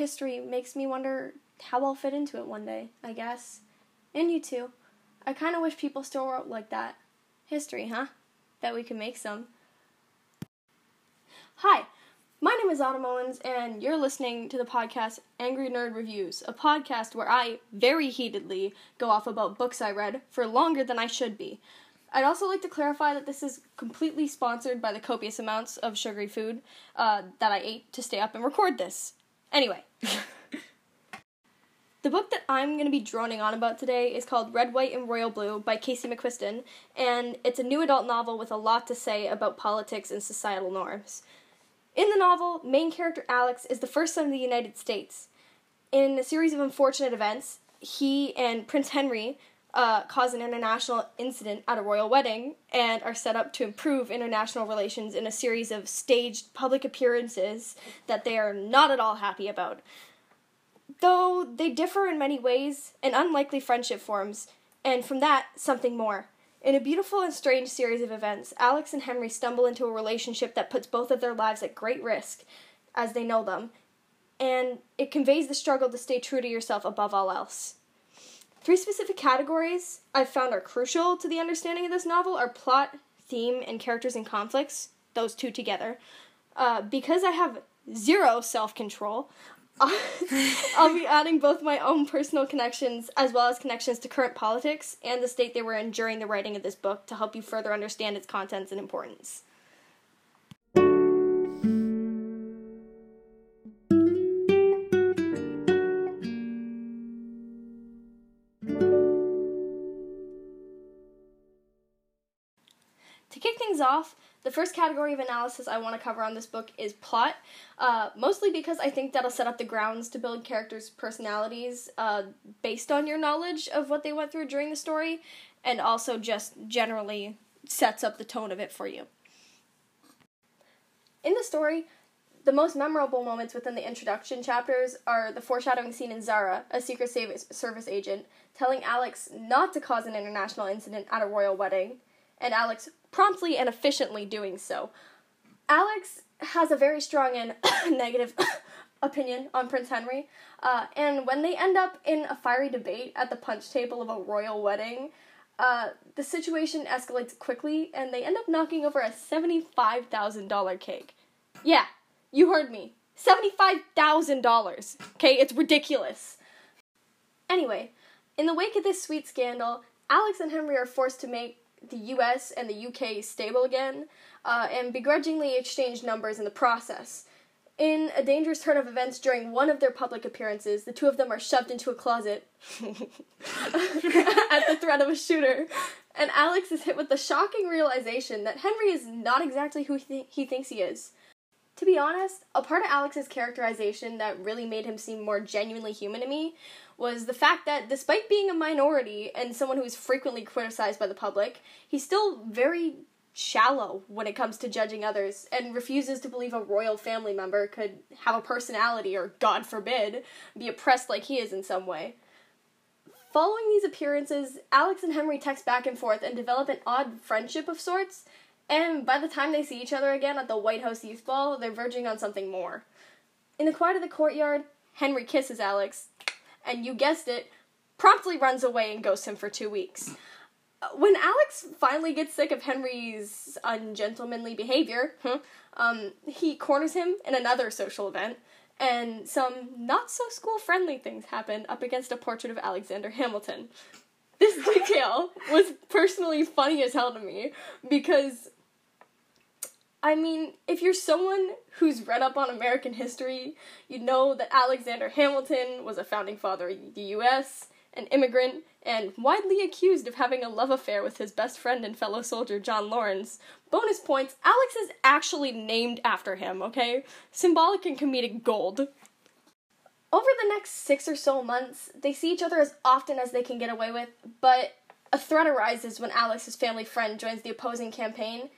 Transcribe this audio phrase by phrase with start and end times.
[0.00, 3.60] history makes me wonder how I'll fit into it one day, I guess.
[4.14, 4.70] And you too.
[5.26, 6.96] I kind of wish people still wrote like that.
[7.44, 8.06] History, huh?
[8.62, 9.48] That we can make some.
[11.56, 11.82] Hi,
[12.40, 16.54] my name is Autumn Owens, and you're listening to the podcast Angry Nerd Reviews, a
[16.54, 21.08] podcast where I very heatedly go off about books I read for longer than I
[21.08, 21.60] should be.
[22.10, 25.98] I'd also like to clarify that this is completely sponsored by the copious amounts of
[25.98, 26.62] sugary food
[26.96, 29.12] uh, that I ate to stay up and record this.
[29.52, 29.84] Anyway.
[32.02, 34.94] The book that I'm going to be droning on about today is called Red, White,
[34.94, 36.64] and Royal Blue by Casey McQuiston,
[36.96, 40.70] and it's a new adult novel with a lot to say about politics and societal
[40.70, 41.22] norms.
[41.94, 45.28] In the novel, main character Alex is the first son of the United States.
[45.92, 49.36] In a series of unfortunate events, he and Prince Henry
[49.74, 54.10] uh, cause an international incident at a royal wedding and are set up to improve
[54.10, 57.76] international relations in a series of staged public appearances
[58.06, 59.80] that they are not at all happy about.
[61.00, 64.48] Though they differ in many ways, an unlikely friendship forms,
[64.84, 66.26] and from that, something more.
[66.62, 70.54] In a beautiful and strange series of events, Alex and Henry stumble into a relationship
[70.54, 72.42] that puts both of their lives at great risk
[72.94, 73.70] as they know them,
[74.38, 77.76] and it conveys the struggle to stay true to yourself above all else.
[78.62, 82.98] Three specific categories I've found are crucial to the understanding of this novel are plot,
[83.22, 85.98] theme, and characters and conflicts, those two together.
[86.56, 87.62] Uh, because I have
[87.94, 89.30] zero self control,
[90.76, 94.98] I'll be adding both my own personal connections as well as connections to current politics
[95.02, 97.40] and the state they were in during the writing of this book to help you
[97.40, 99.42] further understand its contents and importance.
[113.30, 116.46] To kick things off, the first category of analysis I want to cover on this
[116.46, 117.36] book is plot,
[117.78, 122.22] uh, mostly because I think that'll set up the grounds to build characters' personalities uh,
[122.62, 125.20] based on your knowledge of what they went through during the story,
[125.62, 127.36] and also just generally
[127.68, 129.06] sets up the tone of it for you.
[131.22, 131.84] In the story,
[132.44, 136.80] the most memorable moments within the introduction chapters are the foreshadowing scene in Zahra, a
[136.80, 138.24] Secret Service agent,
[138.56, 141.98] telling Alex not to cause an international incident at a royal wedding,
[142.40, 144.90] and Alex promptly and efficiently doing so.
[145.68, 147.54] Alex has a very strong and
[147.98, 148.34] negative
[149.02, 150.28] opinion on Prince Henry,
[150.62, 154.08] uh, and when they end up in a fiery debate at the punch table of
[154.08, 155.10] a royal wedding,
[155.58, 161.14] uh, the situation escalates quickly, and they end up knocking over a $75,000 cake.
[161.62, 161.84] Yeah,
[162.32, 162.94] you heard me.
[163.18, 164.96] $75,000.
[165.16, 166.38] Okay, it's ridiculous.
[167.50, 167.90] Anyway,
[168.38, 171.96] in the wake of this sweet scandal, Alex and Henry are forced to make the
[171.96, 174.06] US and the UK stable again,
[174.44, 177.24] uh, and begrudgingly exchange numbers in the process.
[177.78, 181.16] In a dangerous turn of events during one of their public appearances, the two of
[181.16, 182.46] them are shoved into a closet
[182.82, 185.66] at the threat of a shooter,
[186.14, 190.04] and Alex is hit with the shocking realization that Henry is not exactly who he,
[190.04, 191.12] th- he thinks he is.
[191.80, 195.92] To be honest, a part of Alex's characterization that really made him seem more genuinely
[195.92, 196.54] human to me
[196.98, 201.06] was the fact that despite being a minority and someone who is frequently criticized by
[201.06, 202.96] the public, he's still very
[203.32, 207.66] shallow when it comes to judging others and refuses to believe a royal family member
[207.66, 207.92] could
[208.24, 210.22] have a personality or, God forbid,
[210.58, 212.16] be oppressed like he is in some way.
[213.32, 217.68] Following these appearances, Alex and Henry text back and forth and develop an odd friendship
[217.68, 218.26] of sorts,
[218.70, 221.58] and by the time they see each other again at the White House Youth Ball,
[221.58, 222.84] they're verging on something more.
[223.58, 224.62] In the quiet of the courtyard,
[224.94, 226.06] Henry kisses Alex,
[226.64, 227.50] and you guessed it,
[227.98, 230.14] promptly runs away and ghosts him for two weeks.
[230.94, 235.14] When Alex finally gets sick of Henry's ungentlemanly behavior,
[235.76, 238.38] um, he corners him in another social event,
[238.78, 243.68] and some not so school friendly things happen up against a portrait of Alexander Hamilton.
[244.38, 247.52] This detail was personally funny as hell to me
[247.90, 248.48] because
[250.02, 253.56] I mean, if you're someone who's read up on American history,
[253.88, 259.12] you know that Alexander Hamilton was a founding father of the US, an immigrant, and
[259.18, 262.88] widely accused of having a love affair with his best friend and fellow soldier John
[262.88, 263.38] Laurens.
[263.70, 267.04] Bonus points Alex is actually named after him, okay?
[267.30, 268.88] Symbolic and comedic gold.
[270.12, 273.42] Over the next six or so months, they see each other as often as they
[273.42, 274.08] can get away with,
[274.40, 274.76] but
[275.12, 278.48] a threat arises when Alex's family friend joins the opposing campaign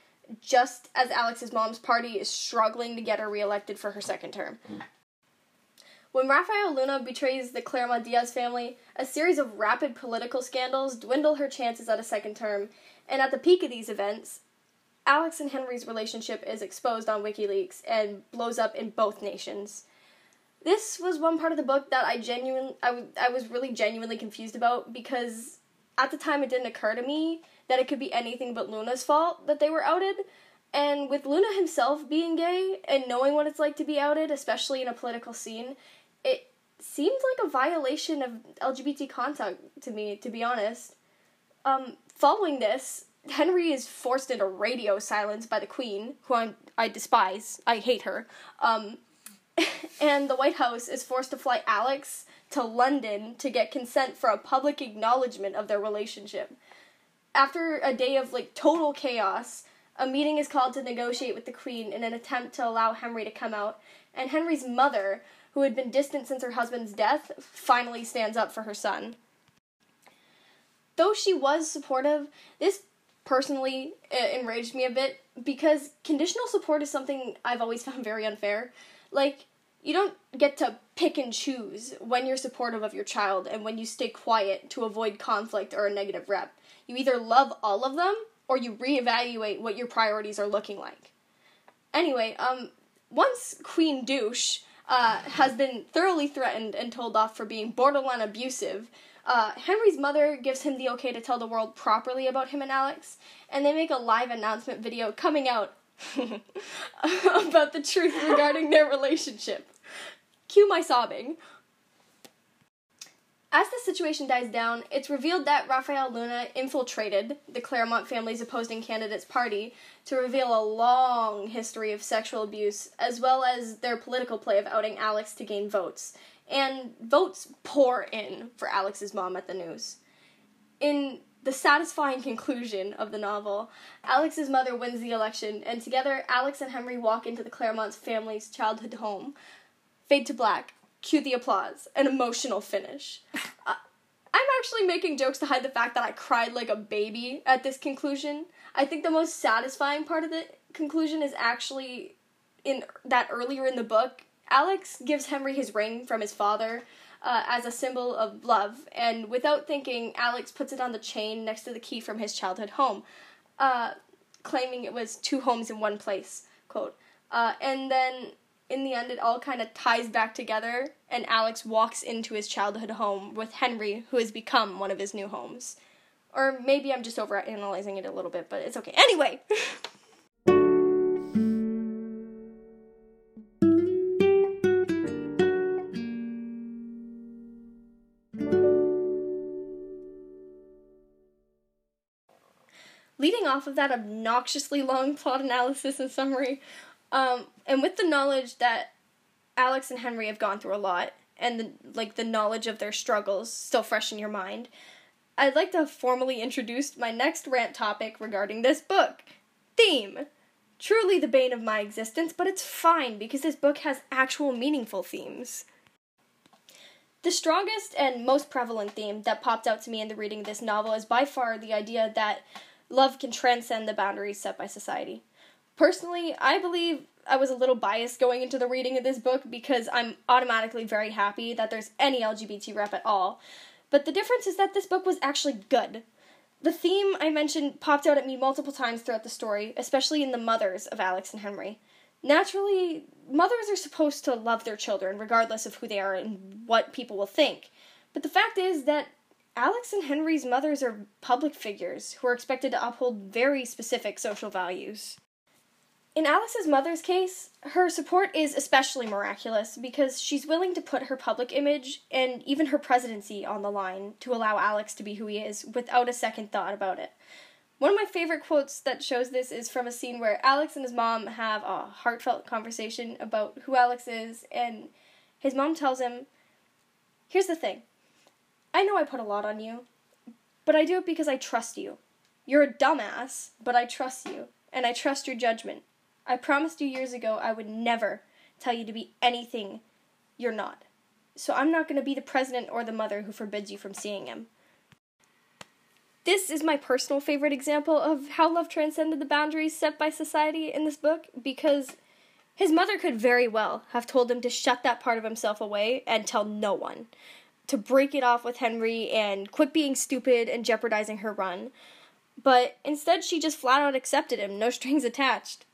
[0.41, 4.59] just as Alex's mom's party is struggling to get her reelected for her second term.
[4.67, 4.79] Hmm.
[6.11, 11.35] When Rafael Luna betrays the Claremont Diaz family, a series of rapid political scandals dwindle
[11.35, 12.69] her chances at a second term,
[13.09, 14.41] and at the peak of these events,
[15.07, 19.85] Alex and Henry's relationship is exposed on WikiLeaks and blows up in both nations.
[20.63, 23.73] this was one part of the book that I genuinely I, w- I was really
[23.73, 25.59] genuinely confused about because
[25.97, 29.03] at the time it didn't occur to me that it could be anything but Luna's
[29.03, 30.15] fault that they were outed.
[30.73, 34.81] And with Luna himself being gay and knowing what it's like to be outed, especially
[34.81, 35.75] in a political scene,
[36.23, 36.47] it
[36.79, 38.31] seemed like a violation of
[38.61, 40.95] LGBT contact to me, to be honest.
[41.63, 46.89] Um, following this, Henry is forced into radio silence by the Queen, who I, I
[46.89, 47.61] despise.
[47.65, 48.27] I hate her.
[48.59, 48.97] Um,
[50.01, 54.29] and the White House is forced to fly Alex to London to get consent for
[54.29, 56.55] a public acknowledgement of their relationship.
[57.35, 59.63] After a day of like total chaos,
[59.97, 63.23] a meeting is called to negotiate with the Queen in an attempt to allow Henry
[63.23, 63.79] to come out,
[64.13, 68.63] and Henry's mother, who had been distant since her husband's death, finally stands up for
[68.63, 69.15] her son.
[70.95, 72.27] Though she was supportive,
[72.59, 72.83] this
[73.25, 78.25] personally uh, enraged me a bit because conditional support is something I've always found very
[78.25, 78.71] unfair.
[79.11, 79.45] Like,
[79.81, 83.77] you don't get to pick and choose when you're supportive of your child and when
[83.77, 86.53] you stay quiet to avoid conflict or a negative rep.
[86.87, 88.15] You either love all of them
[88.47, 91.11] or you reevaluate what your priorities are looking like.
[91.93, 92.71] Anyway, um,
[93.09, 94.59] once Queen Douche
[94.89, 98.89] uh, has been thoroughly threatened and told off for being borderline abusive,
[99.25, 102.71] uh, Henry's mother gives him the okay to tell the world properly about him and
[102.71, 103.17] Alex,
[103.49, 105.73] and they make a live announcement video coming out
[106.17, 109.69] about the truth regarding their relationship.
[110.47, 111.37] Cue my sobbing.
[113.55, 118.81] As the situation dies down, it's revealed that Rafael Luna infiltrated the Claremont family's opposing
[118.81, 124.39] candidate's party to reveal a long history of sexual abuse, as well as their political
[124.39, 126.17] play of outing Alex to gain votes.
[126.49, 129.97] And votes pour in for Alex's mom at the news.
[130.79, 133.69] In the satisfying conclusion of the novel,
[134.03, 138.49] Alex's mother wins the election, and together Alex and Henry walk into the Claremont family's
[138.49, 139.35] childhood home.
[140.09, 140.73] Fade to black
[141.03, 143.21] cue the applause, an emotional finish.
[143.65, 143.75] Uh,
[144.33, 147.63] I'm actually making jokes to hide the fact that I cried like a baby at
[147.63, 148.45] this conclusion.
[148.75, 152.15] I think the most satisfying part of the conclusion is actually
[152.65, 156.83] in that earlier in the book, Alex gives Henry his ring from his father
[157.21, 161.45] uh, as a symbol of love, and without thinking, Alex puts it on the chain
[161.45, 163.03] next to the key from his childhood home,
[163.59, 163.91] uh,
[164.43, 166.43] claiming it was two homes in one place.
[166.67, 166.97] Quote.
[167.31, 168.31] Uh, and then
[168.73, 172.47] in the end, it all kind of ties back together, and Alex walks into his
[172.47, 175.77] childhood home with Henry, who has become one of his new homes.
[176.33, 178.93] Or maybe I'm just over analyzing it a little bit, but it's okay.
[178.97, 179.39] Anyway!
[193.19, 196.59] Leading off of that obnoxiously long plot analysis and summary,
[197.13, 198.91] um, and with the knowledge that
[199.55, 202.91] Alex and Henry have gone through a lot, and the, like the knowledge of their
[202.91, 204.67] struggles still fresh in your mind,
[205.37, 209.23] I'd like to formally introduce my next rant topic regarding this book.
[209.77, 210.25] Theme.
[210.79, 215.01] Truly the bane of my existence, but it's fine because this book has actual meaningful
[215.01, 215.65] themes.
[217.21, 220.45] The strongest and most prevalent theme that popped out to me in the reading of
[220.45, 222.41] this novel is by far the idea that
[222.89, 225.23] love can transcend the boundaries set by society.
[225.75, 229.43] Personally, I believe I was a little biased going into the reading of this book
[229.49, 233.39] because I'm automatically very happy that there's any LGBT rep at all.
[233.89, 236.03] But the difference is that this book was actually good.
[236.61, 240.31] The theme I mentioned popped out at me multiple times throughout the story, especially in
[240.31, 241.79] the mothers of Alex and Henry.
[242.21, 246.93] Naturally, mothers are supposed to love their children regardless of who they are and what
[246.93, 247.69] people will think.
[248.13, 249.07] But the fact is that
[249.55, 254.49] Alex and Henry's mothers are public figures who are expected to uphold very specific social
[254.49, 255.17] values.
[256.15, 261.17] In Alex's mother's case, her support is especially miraculous because she's willing to put her
[261.17, 265.25] public image and even her presidency on the line to allow Alex to be who
[265.25, 267.13] he is without a second thought about it.
[267.79, 270.85] One of my favorite quotes that shows this is from a scene where Alex and
[270.85, 274.89] his mom have a heartfelt conversation about who Alex is, and
[275.39, 276.27] his mom tells him,
[277.27, 277.81] Here's the thing
[278.71, 279.85] I know I put a lot on you,
[280.63, 281.97] but I do it because I trust you.
[282.45, 285.81] You're a dumbass, but I trust you, and I trust your judgment.
[286.25, 288.21] I promised you years ago I would never
[288.59, 289.81] tell you to be anything
[290.37, 290.83] you're not.
[291.35, 293.93] So I'm not going to be the president or the mother who forbids you from
[293.93, 294.47] seeing him.
[296.25, 300.71] This is my personal favorite example of how love transcended the boundaries set by society
[300.71, 301.97] in this book because
[302.55, 306.03] his mother could very well have told him to shut that part of himself away
[306.07, 307.07] and tell no one,
[307.67, 311.71] to break it off with Henry and quit being stupid and jeopardizing her run.
[312.41, 315.65] But instead, she just flat out accepted him, no strings attached.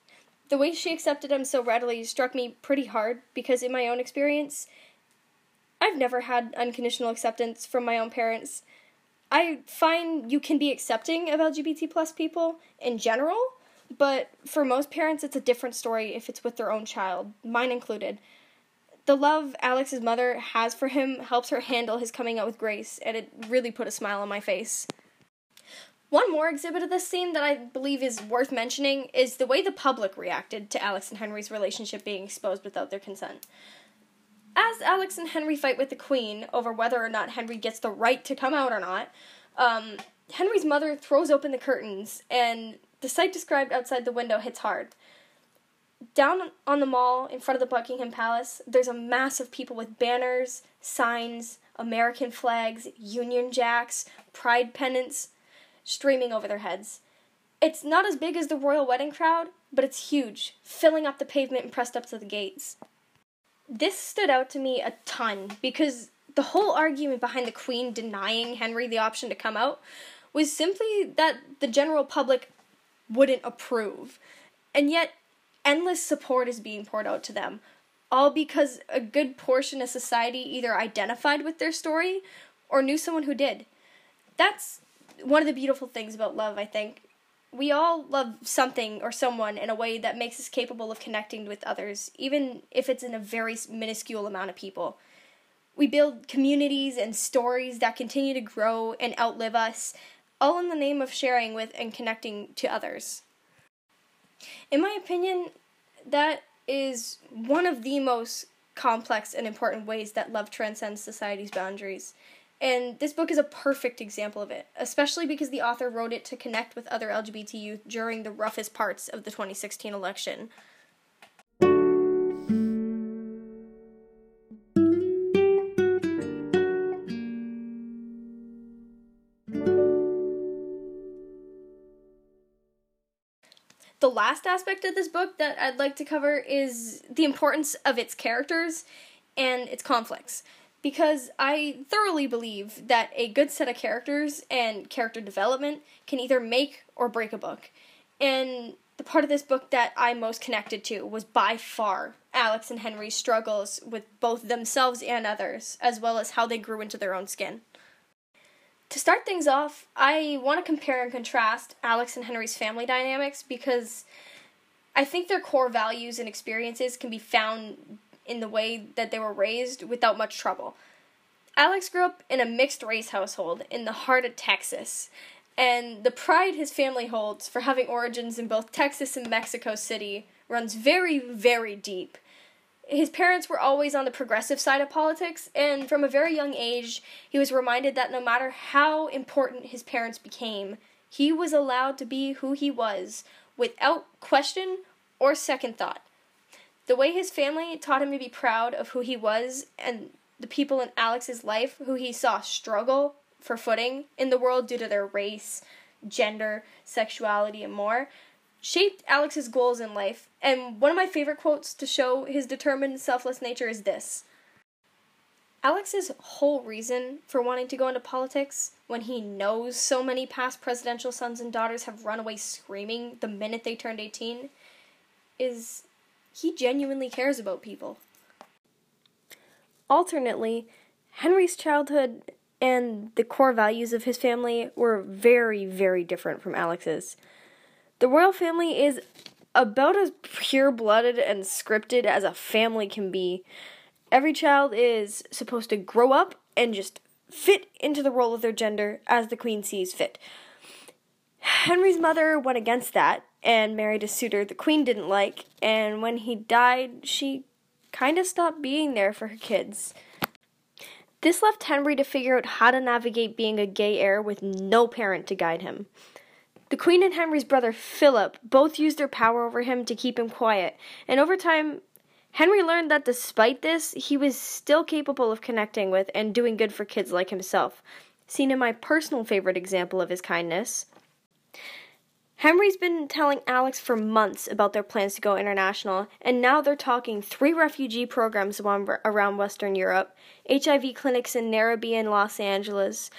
[0.49, 3.99] The way she accepted him so readily struck me pretty hard because, in my own
[3.99, 4.67] experience,
[5.79, 8.63] I've never had unconditional acceptance from my own parents.
[9.31, 13.37] I find you can be accepting of LGBT plus people in general,
[13.95, 17.71] but for most parents, it's a different story if it's with their own child, mine
[17.71, 18.17] included.
[19.05, 22.99] The love Alex's mother has for him helps her handle his coming out with grace,
[23.03, 24.87] and it really put a smile on my face.
[26.09, 29.61] One more exhibit of this scene that I believe is worth mentioning is the way
[29.61, 33.45] the public reacted to Alex and Henry's relationship being exposed without their consent.
[34.55, 37.91] As Alex and Henry fight with the Queen over whether or not Henry gets the
[37.91, 39.09] right to come out or not,
[39.55, 39.97] um,
[40.33, 44.89] Henry's mother throws open the curtains, and the sight described outside the window hits hard.
[46.15, 49.75] Down on the mall in front of the Buckingham Palace, there's a mass of people
[49.75, 55.29] with banners, signs, American flags, Union Jacks, pride pennants
[55.89, 56.99] streaming over their heads.
[57.59, 61.25] It's not as big as the royal wedding crowd, but it's huge, filling up the
[61.25, 62.77] pavement and pressed up to the gates.
[63.67, 68.55] This stood out to me a ton because the whole argument behind the Queen denying
[68.55, 69.81] Henry the option to come out
[70.31, 72.51] was simply that the general public
[73.11, 74.19] wouldn't approve.
[74.75, 75.13] And yet,
[75.65, 77.61] endless support is being poured out to them,
[78.11, 82.21] all because a good portion of society either identified with their story
[82.69, 83.65] or knew someone who did.
[84.37, 84.81] That's
[85.23, 87.03] one of the beautiful things about love, I think.
[87.51, 91.47] We all love something or someone in a way that makes us capable of connecting
[91.47, 94.97] with others, even if it's in a very minuscule amount of people.
[95.75, 99.93] We build communities and stories that continue to grow and outlive us,
[100.39, 103.23] all in the name of sharing with and connecting to others.
[104.69, 105.47] In my opinion,
[106.05, 108.45] that is one of the most
[108.75, 112.13] complex and important ways that love transcends society's boundaries.
[112.61, 116.25] And this book is a perfect example of it, especially because the author wrote it
[116.25, 120.49] to connect with other LGBT youth during the roughest parts of the 2016 election.
[134.01, 137.97] The last aspect of this book that I'd like to cover is the importance of
[137.97, 138.85] its characters
[139.37, 140.43] and its conflicts
[140.81, 146.39] because I thoroughly believe that a good set of characters and character development can either
[146.39, 147.71] make or break a book.
[148.19, 152.69] And the part of this book that I most connected to was by far Alex
[152.69, 156.97] and Henry's struggles with both themselves and others, as well as how they grew into
[156.97, 157.61] their own skin.
[158.89, 163.43] To start things off, I want to compare and contrast Alex and Henry's family dynamics
[163.43, 164.03] because
[164.95, 169.19] I think their core values and experiences can be found in the way that they
[169.19, 170.77] were raised without much trouble.
[171.57, 175.09] Alex grew up in a mixed race household in the heart of Texas,
[175.57, 180.27] and the pride his family holds for having origins in both Texas and Mexico City
[180.47, 182.17] runs very, very deep.
[182.87, 186.53] His parents were always on the progressive side of politics, and from a very young
[186.53, 190.77] age, he was reminded that no matter how important his parents became,
[191.09, 193.23] he was allowed to be who he was
[193.57, 194.79] without question
[195.19, 196.01] or second thought.
[196.89, 200.47] The way his family taught him to be proud of who he was and the
[200.47, 204.87] people in Alex's life who he saw struggle for footing in the world due to
[204.87, 205.61] their race,
[206.07, 208.09] gender, sexuality, and more,
[208.59, 210.29] shaped Alex's goals in life.
[210.41, 214.23] And one of my favorite quotes to show his determined, selfless nature is this
[215.61, 220.59] Alex's whole reason for wanting to go into politics, when he knows so many past
[220.59, 224.49] presidential sons and daughters have run away screaming the minute they turned 18,
[225.37, 225.83] is
[226.33, 227.97] he genuinely cares about people.
[229.89, 230.67] Alternately,
[231.11, 232.21] Henry's childhood
[232.61, 237.17] and the core values of his family were very, very different from Alex's.
[237.99, 238.99] The royal family is
[239.55, 243.43] about as pure blooded and scripted as a family can be.
[244.11, 248.51] Every child is supposed to grow up and just fit into the role of their
[248.51, 250.17] gender as the queen sees fit.
[251.39, 256.17] Henry's mother went against that and married a suitor the queen didn't like, and when
[256.17, 257.45] he died, she
[257.91, 259.93] kind of stopped being there for her kids.
[261.21, 264.87] This left Henry to figure out how to navigate being a gay heir with no
[264.87, 265.87] parent to guide him.
[266.69, 270.29] The Queen and Henry's brother Philip both used their power over him to keep him
[270.29, 270.77] quiet,
[271.07, 271.81] and over time,
[272.31, 276.71] Henry learned that despite this, he was still capable of connecting with and doing good
[276.71, 277.81] for kids like himself.
[278.27, 280.85] Seen in my personal favorite example of his kindness,
[282.39, 286.73] Henry's been telling Alex for months about their plans to go international, and now they're
[286.73, 290.15] talking three refugee programs around Western Europe,
[290.49, 293.11] HIV clinics in Nairobi and Los Angeles,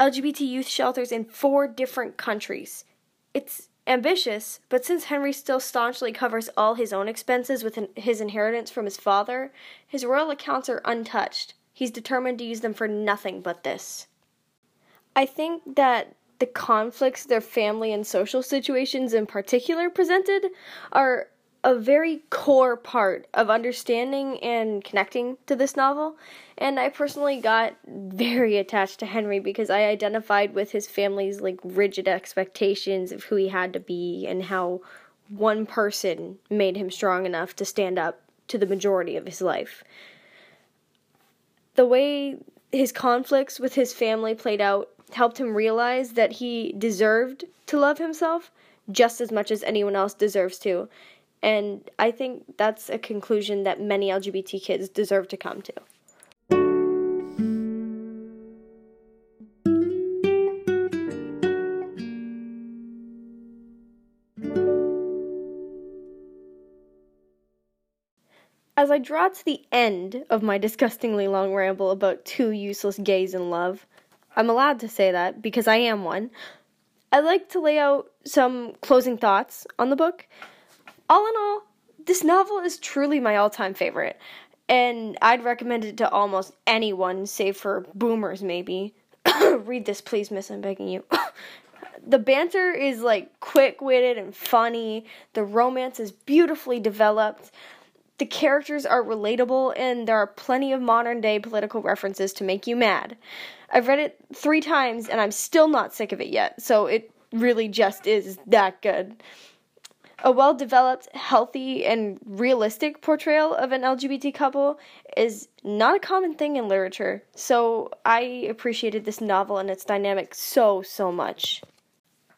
[0.00, 2.84] LGBT youth shelters in four different countries.
[3.32, 8.72] It's ambitious, but since Henry still staunchly covers all his own expenses with his inheritance
[8.72, 9.52] from his father,
[9.86, 11.54] his royal accounts are untouched.
[11.72, 14.08] He's determined to use them for nothing but this.
[15.14, 20.46] I think that the conflicts their family and social situations in particular presented
[20.92, 21.28] are
[21.64, 26.16] a very core part of understanding and connecting to this novel.
[26.56, 31.58] And I personally got very attached to Henry because I identified with his family's like
[31.64, 34.80] rigid expectations of who he had to be and how
[35.28, 39.82] one person made him strong enough to stand up to the majority of his life.
[41.74, 42.36] The way
[42.70, 47.98] his conflicts with his family played out helped him realize that he deserved to love
[47.98, 48.50] himself
[48.90, 50.88] just as much as anyone else deserves to.
[51.42, 55.72] And I think that's a conclusion that many LGBT kids deserve to come to.
[68.78, 73.34] As I draw to the end of my disgustingly long ramble about two useless gays
[73.34, 73.86] in love,
[74.36, 76.30] I'm allowed to say that because I am one.
[77.12, 80.26] I'd like to lay out some closing thoughts on the book
[81.08, 81.62] all in all,
[82.04, 84.18] this novel is truly my all time favorite,
[84.68, 88.94] and I'd recommend it to almost anyone, save for boomers, maybe.
[89.42, 91.04] Read this, please, miss, I'm begging you.
[92.06, 97.50] the banter is like quick witted and funny, the romance is beautifully developed.
[98.18, 102.66] The characters are relatable, and there are plenty of modern day political references to make
[102.66, 103.16] you mad.
[103.70, 107.10] I've read it three times, and I'm still not sick of it yet, so it
[107.32, 109.22] really just is that good.
[110.24, 114.78] A well developed, healthy, and realistic portrayal of an LGBT couple
[115.16, 120.34] is not a common thing in literature, so I appreciated this novel and its dynamic
[120.34, 121.62] so, so much.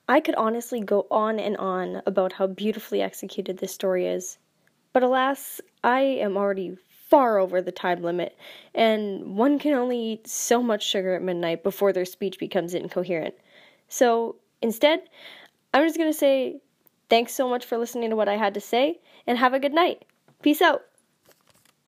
[0.09, 4.39] I could honestly go on and on about how beautifully executed this story is,
[4.93, 8.37] but alas, I am already far over the time limit,
[8.75, 13.35] and one can only eat so much sugar at midnight before their speech becomes incoherent.
[13.89, 15.09] So, instead,
[15.73, 16.61] I'm just gonna say
[17.09, 19.73] Thanks so much for listening to what I had to say, and have a good
[19.73, 20.05] night.
[20.43, 20.83] Peace out.